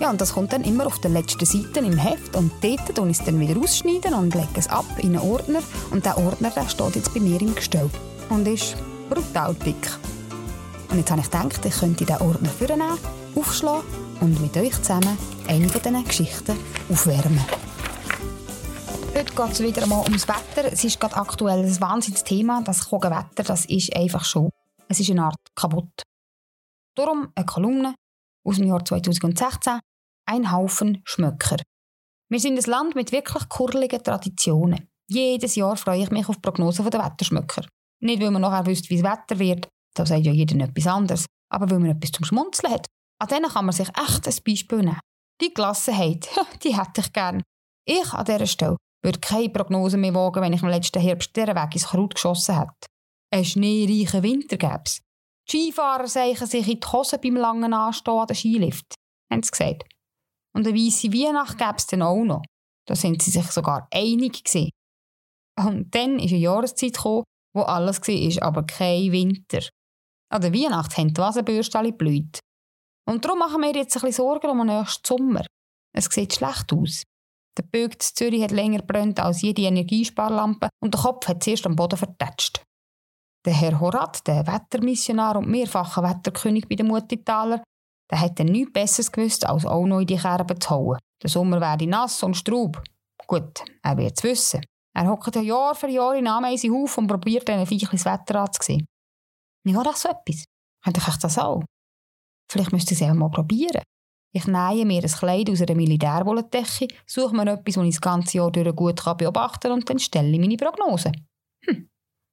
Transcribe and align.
Ja, 0.00 0.10
und 0.10 0.20
das 0.20 0.32
kommt 0.32 0.52
dann 0.52 0.64
immer 0.64 0.86
auf 0.86 0.98
der 1.00 1.10
letzten 1.10 1.44
Seite 1.44 1.80
im 1.80 1.96
Heft 1.96 2.34
und 2.36 2.52
dort 2.60 2.98
und 2.98 3.10
ich 3.10 3.18
dann 3.18 3.38
wieder 3.38 3.58
ausschneiden 3.60 4.14
und 4.14 4.34
lege 4.34 4.48
es 4.56 4.68
ab 4.68 4.84
in 4.98 5.16
einen 5.16 5.30
Ordner 5.30 5.60
und 5.90 6.04
der 6.04 6.18
Ordner 6.18 6.50
der 6.50 6.68
steht 6.68 6.96
jetzt 6.96 7.14
bei 7.14 7.20
mir 7.20 7.40
im 7.40 7.54
Gestell 7.54 7.88
und 8.28 8.48
ist 8.48 8.76
brutal 9.08 9.54
dick. 9.54 9.90
Und 10.90 10.98
jetzt 10.98 11.10
habe 11.10 11.20
ich 11.20 11.30
gedacht, 11.30 11.64
ich 11.64 11.78
könnte 11.78 12.04
diesen 12.04 12.20
Ordner 12.20 12.48
vornehmen, 12.48 12.98
aufschlagen 13.34 13.84
und 14.20 14.40
mit 14.40 14.56
euch 14.56 14.76
zusammen 14.82 15.16
eine 15.46 15.68
von 15.68 15.80
diesen 15.80 16.04
Geschichten 16.04 16.56
aufwärmen. 16.90 17.44
Heute 19.14 19.34
geht 19.34 19.52
es 19.52 19.60
wieder 19.60 19.86
mal 19.86 20.02
ums 20.02 20.26
Wetter. 20.26 20.72
Es 20.72 20.82
ist 20.84 20.98
gerade 20.98 21.16
aktuell 21.16 21.60
ein 21.60 21.80
Wahnsinnsthema. 21.80 22.62
Das 22.64 22.90
Wetter, 22.90 23.42
das 23.44 23.66
ist 23.66 23.94
einfach 23.94 24.24
schon, 24.24 24.50
es 24.88 25.00
ist 25.00 25.10
eine 25.10 25.24
Art 25.24 25.36
kaputt. 25.54 26.02
Darum 26.96 27.28
eine 27.34 27.46
Kolumne 27.46 27.94
aus 28.44 28.56
dem 28.56 28.66
Jahr 28.66 28.84
2016, 28.84 29.80
ein 30.26 30.52
Haufen 30.52 31.02
Schmöcker. 31.04 31.56
Wir 32.28 32.40
sind 32.40 32.58
ein 32.58 32.70
Land 32.70 32.94
mit 32.94 33.12
wirklich 33.12 33.48
kurligen 33.48 34.02
Traditionen. 34.02 34.88
Jedes 35.08 35.54
Jahr 35.54 35.76
freue 35.76 36.02
ich 36.02 36.10
mich 36.10 36.28
auf 36.28 36.36
die 36.36 36.42
Prognosen 36.42 36.88
der 36.88 37.04
Wetterschmöcker. 37.04 37.66
Nicht, 38.00 38.22
weil 38.22 38.30
man 38.30 38.42
nachher 38.42 38.66
wüsste, 38.66 38.88
wie 38.90 39.02
das 39.02 39.12
Wetter 39.12 39.38
wird, 39.38 39.68
da 39.94 40.06
sagt 40.06 40.24
ja 40.24 40.32
jeder 40.32 40.56
etwas 40.64 40.86
anderes, 40.86 41.26
aber 41.50 41.70
weil 41.70 41.80
man 41.80 41.90
etwas 41.90 42.12
zum 42.12 42.24
Schmunzeln 42.24 42.72
hat. 42.72 42.86
An 43.20 43.28
denen 43.28 43.50
kann 43.50 43.66
man 43.66 43.74
sich 43.74 43.88
echt 43.88 44.26
ein 44.26 44.44
Beispiel 44.44 44.78
nehmen. 44.78 45.00
Die 45.40 45.52
Gelassenheit, 45.52 46.28
die 46.64 46.76
hätte 46.76 47.00
ich 47.02 47.12
gern. 47.12 47.42
Ich 47.86 48.12
an 48.12 48.24
dieser 48.24 48.46
Stelle 48.46 48.76
würde 49.04 49.20
keine 49.20 49.50
Prognose 49.50 49.96
mehr 49.96 50.14
wagen, 50.14 50.40
wenn 50.40 50.52
ich 50.52 50.62
im 50.62 50.68
letzten 50.68 51.00
Herbst 51.00 51.36
dieser 51.36 51.54
Weg 51.54 51.74
ins 51.74 51.88
Kraut 51.88 52.14
geschossen 52.14 52.58
hätte. 52.58 52.86
Ein 53.32 53.44
schneereichen 53.44 54.22
Winter 54.22 54.56
gäbe 54.56 54.82
es. 54.84 55.00
Skifahrer 55.48 56.06
seichen 56.06 56.46
sich 56.46 56.68
in 56.68 56.80
die 56.80 56.86
Hose 56.86 57.18
beim 57.18 57.36
langen 57.36 57.74
Anstehen 57.74 58.18
an 58.18 58.26
den 58.26 58.36
Skilift, 58.36 58.94
haben 59.30 59.42
sie 59.42 59.50
gesagt. 59.50 59.84
Und 60.54 60.66
eine 60.66 60.76
weisse 60.76 61.12
Weihnacht 61.12 61.58
gäbe 61.58 61.76
es 61.76 61.86
dann 61.86 62.02
auch 62.02 62.24
noch. 62.24 62.42
Da 62.86 62.94
sind 62.94 63.22
sie 63.22 63.30
sich 63.30 63.46
sogar 63.50 63.88
einig 63.90 64.44
gewesen. 64.44 64.70
Und 65.58 65.94
dann 65.94 66.18
ist 66.18 66.32
eine 66.32 66.40
Jahreszeit 66.40 66.94
gekommen, 66.94 67.24
wo 67.54 67.62
alles 67.62 68.00
war, 68.00 68.46
aber 68.46 68.64
kein 68.64 69.12
Winter. 69.12 69.66
An 70.30 70.40
der 70.40 70.54
Weihnacht 70.54 70.96
haben 70.96 71.12
die 71.12 71.20
Wasenbürste 71.20 71.78
alle 71.78 71.90
geblüht. 71.90 72.40
Und 73.08 73.24
darum 73.24 73.38
machen 73.38 73.60
wir 73.60 73.74
jetzt 73.74 73.96
ein 73.96 74.02
bisschen 74.02 74.24
Sorgen 74.24 74.50
um 74.50 74.66
den 74.66 74.78
nächsten 74.78 75.06
Sommer. 75.06 75.44
Es 75.94 76.06
sieht 76.06 76.34
schlecht 76.34 76.72
aus. 76.72 77.02
Der 77.58 77.64
Bögt 77.64 78.02
Zürich 78.02 78.42
hat 78.42 78.50
länger 78.50 78.80
brennt 78.80 79.20
als 79.20 79.42
jede 79.42 79.62
Energiesparlampe 79.62 80.70
und 80.82 80.94
der 80.94 81.02
Kopf 81.02 81.28
hat 81.28 81.42
zuerst 81.42 81.66
am 81.66 81.76
Boden 81.76 81.98
vertätscht. 81.98 82.62
Der 83.44 83.52
Herr 83.52 83.80
Horat, 83.80 84.26
der 84.26 84.46
Wettermissionar 84.46 85.36
und 85.36 85.48
mehrfacher 85.48 86.02
Wetterkönig 86.02 86.68
bei 86.68 86.76
den 86.76 86.86
Muttitaler, 86.86 87.62
der 88.10 88.20
hätte 88.20 88.44
nichts 88.44 88.72
Besseres 88.72 89.10
gewusst, 89.10 89.44
als 89.46 89.66
auch 89.66 89.84
noch 89.86 90.00
in 90.00 90.06
die 90.06 90.16
Kerben 90.16 90.60
zu 90.60 90.70
hauen. 90.70 90.98
Der 91.22 91.30
Sommer 91.30 91.60
werde 91.60 91.86
nass 91.86 92.22
und 92.22 92.36
straub. 92.36 92.82
Gut, 93.26 93.64
er 93.82 93.96
wird 93.96 94.18
es 94.18 94.22
wissen. 94.22 94.60
Er 94.94 95.08
hockt 95.08 95.34
ja 95.34 95.42
Jahr 95.42 95.74
für 95.74 95.88
Jahr 95.88 96.14
in 96.14 96.26
Ameisenhaufen 96.26 97.04
und 97.04 97.08
probiert 97.08 97.48
diesen 97.48 97.66
Viechchen 97.66 97.98
das 97.98 98.04
Wetter 98.04 98.40
anzusehen. 98.40 98.84
War 99.64 99.84
das 99.84 100.02
so 100.02 100.08
etwas? 100.08 100.44
Könnte 100.84 101.00
ich 101.00 101.16
das 101.16 101.38
auch? 101.38 101.62
Vielleicht 102.50 102.72
müsste 102.72 102.94
ich 102.94 103.00
es 103.00 103.14
mal 103.14 103.30
probieren. 103.30 103.82
Ich 104.34 104.46
nähe 104.46 104.84
mir 104.84 105.02
ein 105.02 105.10
Kleid 105.10 105.50
aus 105.50 105.62
einer 105.62 105.74
Militärwolldecke, 105.74 106.88
suche 107.06 107.34
mir 107.34 107.50
etwas, 107.52 107.74
das 107.74 107.84
ich 107.84 107.94
das 107.94 108.00
ganze 108.00 108.36
Jahr 108.38 108.50
durch 108.50 108.74
gut 108.74 109.02
beobachten 109.18 109.60
kann 109.60 109.72
und 109.72 109.88
dann 109.88 109.98
stelle 109.98 110.30
ich 110.30 110.40
meine 110.40 110.56
Prognose. 110.56 111.12
Hm. 111.64 111.88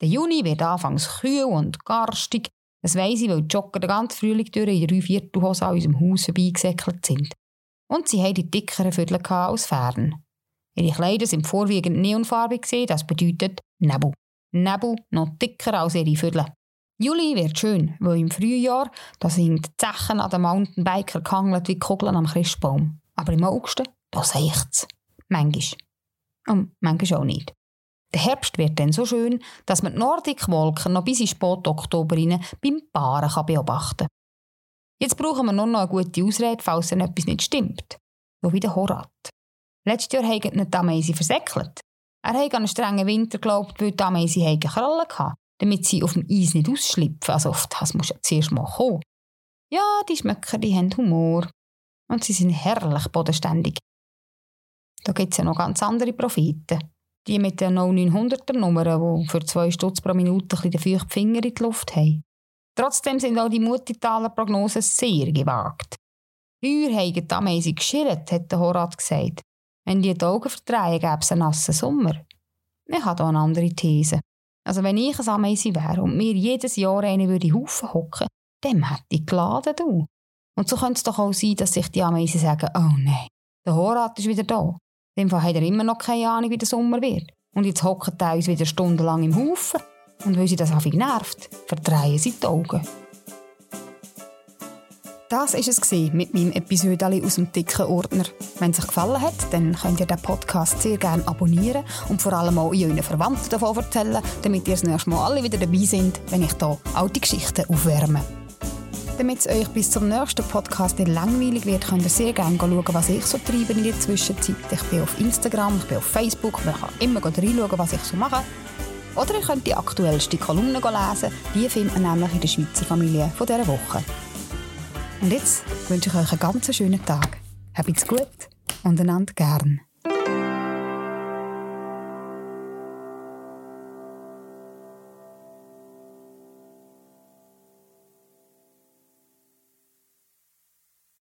Der 0.00 0.08
Juni 0.08 0.44
wird 0.44 0.62
anfangs 0.62 1.20
kühl 1.20 1.44
und 1.44 1.84
garstig. 1.84 2.48
Das 2.82 2.94
weiss 2.94 3.20
ich, 3.20 3.28
weil 3.28 3.42
die 3.42 3.54
Jogger 3.54 3.80
den 3.80 3.88
ganzen 3.88 4.16
Frühling 4.16 4.50
durch 4.50 4.68
in 4.68 4.86
drei 4.86 5.02
Viertelhosen 5.02 5.66
an 5.66 5.74
unserem 5.74 6.00
Haus 6.00 6.24
vorbeigesäckelt 6.24 7.04
sind. 7.04 7.34
Und 7.88 8.08
sie 8.08 8.22
hatten 8.22 8.34
die 8.34 8.50
dickeren 8.50 8.92
Viertel 8.92 9.20
als 9.26 9.66
fern. 9.66 10.14
Ihre 10.76 10.94
Kleider 10.94 11.26
sind 11.26 11.46
vorwiegend 11.46 11.98
neonfarbig, 11.98 12.66
das 12.86 13.06
bedeutet 13.06 13.60
Nebel. 13.80 14.12
Nebel 14.52 14.96
noch 15.10 15.36
dicker 15.38 15.74
als 15.74 15.94
ihre 15.94 16.16
Viertel. 16.16 16.46
Juli 16.98 17.34
wird 17.34 17.58
schön, 17.58 17.96
weil 17.98 18.18
im 18.18 18.30
Frühjahr 18.30 18.90
da 19.18 19.30
sind 19.30 19.66
die 19.66 19.76
Zechen 19.76 20.20
an 20.20 20.30
den 20.30 20.42
Mountainbiker 20.42 21.20
gehangelt 21.20 21.68
wie 21.68 21.78
Kugeln 21.78 22.16
am 22.16 22.26
Christbaum. 22.26 23.00
Aber 23.16 23.32
im 23.32 23.44
August, 23.44 23.82
da 24.10 24.22
seicht's. 24.22 24.86
Manchmal. 25.28 25.78
Und 26.46 26.72
manchmal 26.80 27.20
auch 27.20 27.24
nicht. 27.24 27.54
Der 28.12 28.22
Herbst 28.22 28.58
wird 28.58 28.78
dann 28.78 28.92
so 28.92 29.06
schön, 29.06 29.42
dass 29.66 29.82
man 29.82 29.92
die 29.92 29.98
Nordikwolken 29.98 30.92
noch 30.92 31.04
bis 31.04 31.20
in 31.20 31.28
spät 31.28 31.66
Oktober 31.68 32.16
rein 32.16 32.42
beim 32.60 32.80
Paaren 32.92 33.46
beobachten 33.46 34.06
kann. 34.06 34.08
Jetzt 35.00 35.16
brauchen 35.16 35.46
wir 35.46 35.52
nur 35.52 35.66
noch 35.66 35.80
eine 35.80 35.88
gute 35.88 36.22
Ausrede, 36.24 36.62
falls 36.62 36.88
dann 36.88 37.00
etwas 37.00 37.26
nicht 37.26 37.42
stimmt. 37.42 37.98
So 38.42 38.52
wie 38.52 38.60
der 38.60 38.74
Horat. 38.74 39.10
Letztes 39.86 40.12
Jahr 40.12 40.30
haben 40.30 40.70
die 40.70 40.76
Ameisen 40.76 41.14
versäckelt. 41.14 41.80
Er 42.22 42.34
hat 42.34 42.52
an 42.52 42.56
einen 42.56 42.68
strengen 42.68 43.06
Winter 43.06 43.38
geglaubt, 43.38 43.80
weil 43.80 43.92
die 43.92 44.02
Ameisen 44.02 44.60
Krallen 44.60 45.06
hatten, 45.08 45.34
damit 45.58 45.86
sie 45.86 46.02
auf 46.02 46.12
dem 46.12 46.26
Eis 46.30 46.52
nicht 46.52 46.68
ausschlüpfen. 46.68 47.32
Also 47.32 47.54
das 47.78 47.94
muss 47.94 48.10
ja 48.10 48.16
zuerst 48.22 48.50
mal 48.50 48.64
kommen. 48.64 49.00
Ja, 49.72 50.02
die 50.08 50.16
Schmöcker, 50.16 50.58
die 50.58 50.74
haben 50.74 50.94
Humor. 50.96 51.48
Und 52.10 52.24
sie 52.24 52.32
sind 52.32 52.50
herrlich 52.50 53.08
bodenständig. 53.10 53.78
Da 55.04 55.12
gibt 55.12 55.32
es 55.32 55.38
ja 55.38 55.44
noch 55.44 55.56
ganz 55.56 55.82
andere 55.82 56.12
Propheten. 56.12 56.90
Die 57.26 57.38
mit 57.38 57.60
den 57.60 57.78
0900er 57.78 58.56
Nummern, 58.56 59.22
die 59.22 59.28
für 59.28 59.44
zwei 59.44 59.70
Stutz 59.70 60.00
pro 60.00 60.14
Minute 60.14 60.56
ein 60.62 60.72
feuchten 60.72 61.08
Finger 61.08 61.44
in 61.44 61.54
die 61.54 61.62
Luft 61.62 61.94
haben. 61.94 62.22
Trotzdem 62.74 63.20
sind 63.20 63.38
auch 63.38 63.48
die 63.48 63.60
Mutitaler 63.60 64.30
Prognosen 64.30 64.82
sehr 64.82 65.30
gewagt. 65.32 65.96
Heuer 66.64 66.92
haben 66.92 67.12
die 67.12 67.30
Ameisen 67.30 67.74
geschirrt, 67.74 68.32
hat 68.32 68.50
der 68.50 68.58
Horat 68.58 68.96
gesagt. 68.96 69.42
Wenn 69.86 70.02
die 70.02 70.14
die 70.14 70.24
Augen 70.24 70.48
verdrehen, 70.48 71.00
gäbe 71.00 71.18
es 71.20 71.32
einen 71.32 71.40
nassen 71.40 71.74
Sommer. 71.74 72.24
Ich 72.86 73.04
habe 73.04 73.22
hier 73.22 73.28
eine 73.28 73.38
andere 73.38 73.70
These. 73.70 74.20
Also 74.66 74.82
wenn 74.82 74.96
ich 74.96 75.18
ein 75.18 75.28
Ameise 75.28 75.74
wäre 75.74 76.02
und 76.02 76.16
mir 76.16 76.32
jedes 76.32 76.76
Jahr 76.76 77.02
eine 77.02 77.28
würde 77.28 77.52
Haufen 77.52 77.92
hocken, 77.92 78.28
dann 78.62 78.88
hätte 78.88 79.04
ich 79.08 79.26
geladen. 79.26 79.74
Du. 79.76 80.06
Und 80.58 80.68
so 80.68 80.76
könnte 80.76 80.98
es 80.98 81.02
doch 81.02 81.18
auch 81.18 81.32
sein, 81.32 81.54
dass 81.56 81.72
sich 81.72 81.88
die 81.90 82.02
Ameisen 82.02 82.40
sagen, 82.40 82.68
oh 82.74 82.94
nein, 82.98 83.28
der 83.66 83.74
Horat 83.74 84.18
ist 84.18 84.28
wieder 84.28 84.44
da. 84.44 84.76
In 85.14 85.24
dem 85.24 85.30
Fall 85.30 85.42
hat 85.42 85.54
er 85.54 85.62
immer 85.62 85.84
noch 85.84 85.98
keine 85.98 86.30
Ahnung, 86.30 86.50
wie 86.50 86.58
der 86.58 86.68
Sommer 86.68 87.00
wird. 87.02 87.30
Und 87.54 87.64
jetzt 87.64 87.82
hocken 87.82 88.16
die 88.18 88.36
uns 88.36 88.46
wieder 88.46 88.66
stundenlang 88.66 89.22
im 89.22 89.36
Haufen. 89.36 89.80
Und 90.24 90.38
weil 90.38 90.48
sie 90.48 90.56
das 90.56 90.72
einfach 90.72 90.92
nervt, 90.92 91.48
verdrehen 91.66 92.18
sie 92.18 92.32
die 92.32 92.46
Augen. 92.46 92.82
Das 95.30 95.54
war 95.54 95.60
es 95.60 95.92
mit 96.12 96.34
meinem 96.34 96.50
Episode 96.52 97.06
aus 97.24 97.36
dem 97.36 97.52
dicken 97.52 97.86
Ordner. 97.86 98.24
Wenn 98.58 98.72
es 98.72 98.80
euch 98.80 98.88
gefallen 98.88 99.20
hat, 99.20 99.52
dann 99.52 99.76
könnt 99.76 100.00
ihr 100.00 100.06
den 100.06 100.20
Podcast 100.20 100.82
sehr 100.82 100.98
gerne 100.98 101.26
abonnieren 101.28 101.84
und 102.08 102.20
vor 102.20 102.32
allem 102.32 102.58
auch 102.58 102.72
euren 102.74 103.00
Verwandten 103.00 103.48
davon 103.48 103.76
erzählen, 103.76 104.20
damit 104.42 104.66
ihr 104.66 104.74
das 104.74 104.82
nächste 104.82 105.10
Mal 105.10 105.24
alle 105.24 105.44
wieder 105.44 105.58
dabei 105.58 105.84
sind, 105.84 106.20
wenn 106.30 106.42
ich 106.42 106.54
hier 106.58 106.78
alte 106.94 107.20
Geschichten 107.20 107.64
aufwärme. 107.68 108.39
Damit 109.20 109.40
es 109.40 109.48
euch 109.48 109.68
bis 109.68 109.90
zum 109.90 110.08
nächsten 110.08 110.42
Podcast 110.48 110.98
nicht 110.98 111.10
langweilig 111.10 111.66
wird, 111.66 111.86
könnt 111.86 112.04
ihr 112.04 112.08
sehr 112.08 112.32
gerne 112.32 112.56
schauen, 112.56 112.82
was 112.86 113.10
ich 113.10 113.26
so 113.26 113.36
treibe 113.36 113.74
in 113.74 113.84
der 113.84 114.00
Zwischenzeit. 114.00 114.56
Ich 114.70 114.82
bin 114.84 115.02
auf 115.02 115.20
Instagram, 115.20 115.76
ich 115.76 115.84
bin 115.84 115.98
auf 115.98 116.04
Facebook, 116.04 116.64
man 116.64 116.74
kann 116.74 116.88
immer 117.00 117.22
reinschauen, 117.22 117.78
was 117.78 117.92
ich 117.92 118.00
so 118.00 118.16
mache. 118.16 118.42
Oder 119.14 119.34
ihr 119.34 119.42
könnt 119.42 119.66
die 119.66 119.74
aktuellste 119.74 120.38
Kolumne 120.38 120.80
lesen, 120.80 121.30
die 121.54 121.68
findet 121.68 122.00
man 122.00 122.18
nämlich 122.18 122.32
in 122.32 122.40
der 122.40 122.48
Schweizer 122.48 122.86
Familie 122.86 123.30
von 123.36 123.46
dieser 123.46 123.66
Woche. 123.66 124.02
Und 125.20 125.30
jetzt 125.30 125.64
wünsche 125.90 126.08
ich 126.08 126.16
euch 126.16 126.32
einen 126.32 126.40
ganz 126.40 126.74
schönen 126.74 127.04
Tag. 127.04 127.36
Habt's 127.74 128.06
gut 128.06 128.26
und 128.84 128.98
einander 128.98 129.34
gern. 129.34 129.82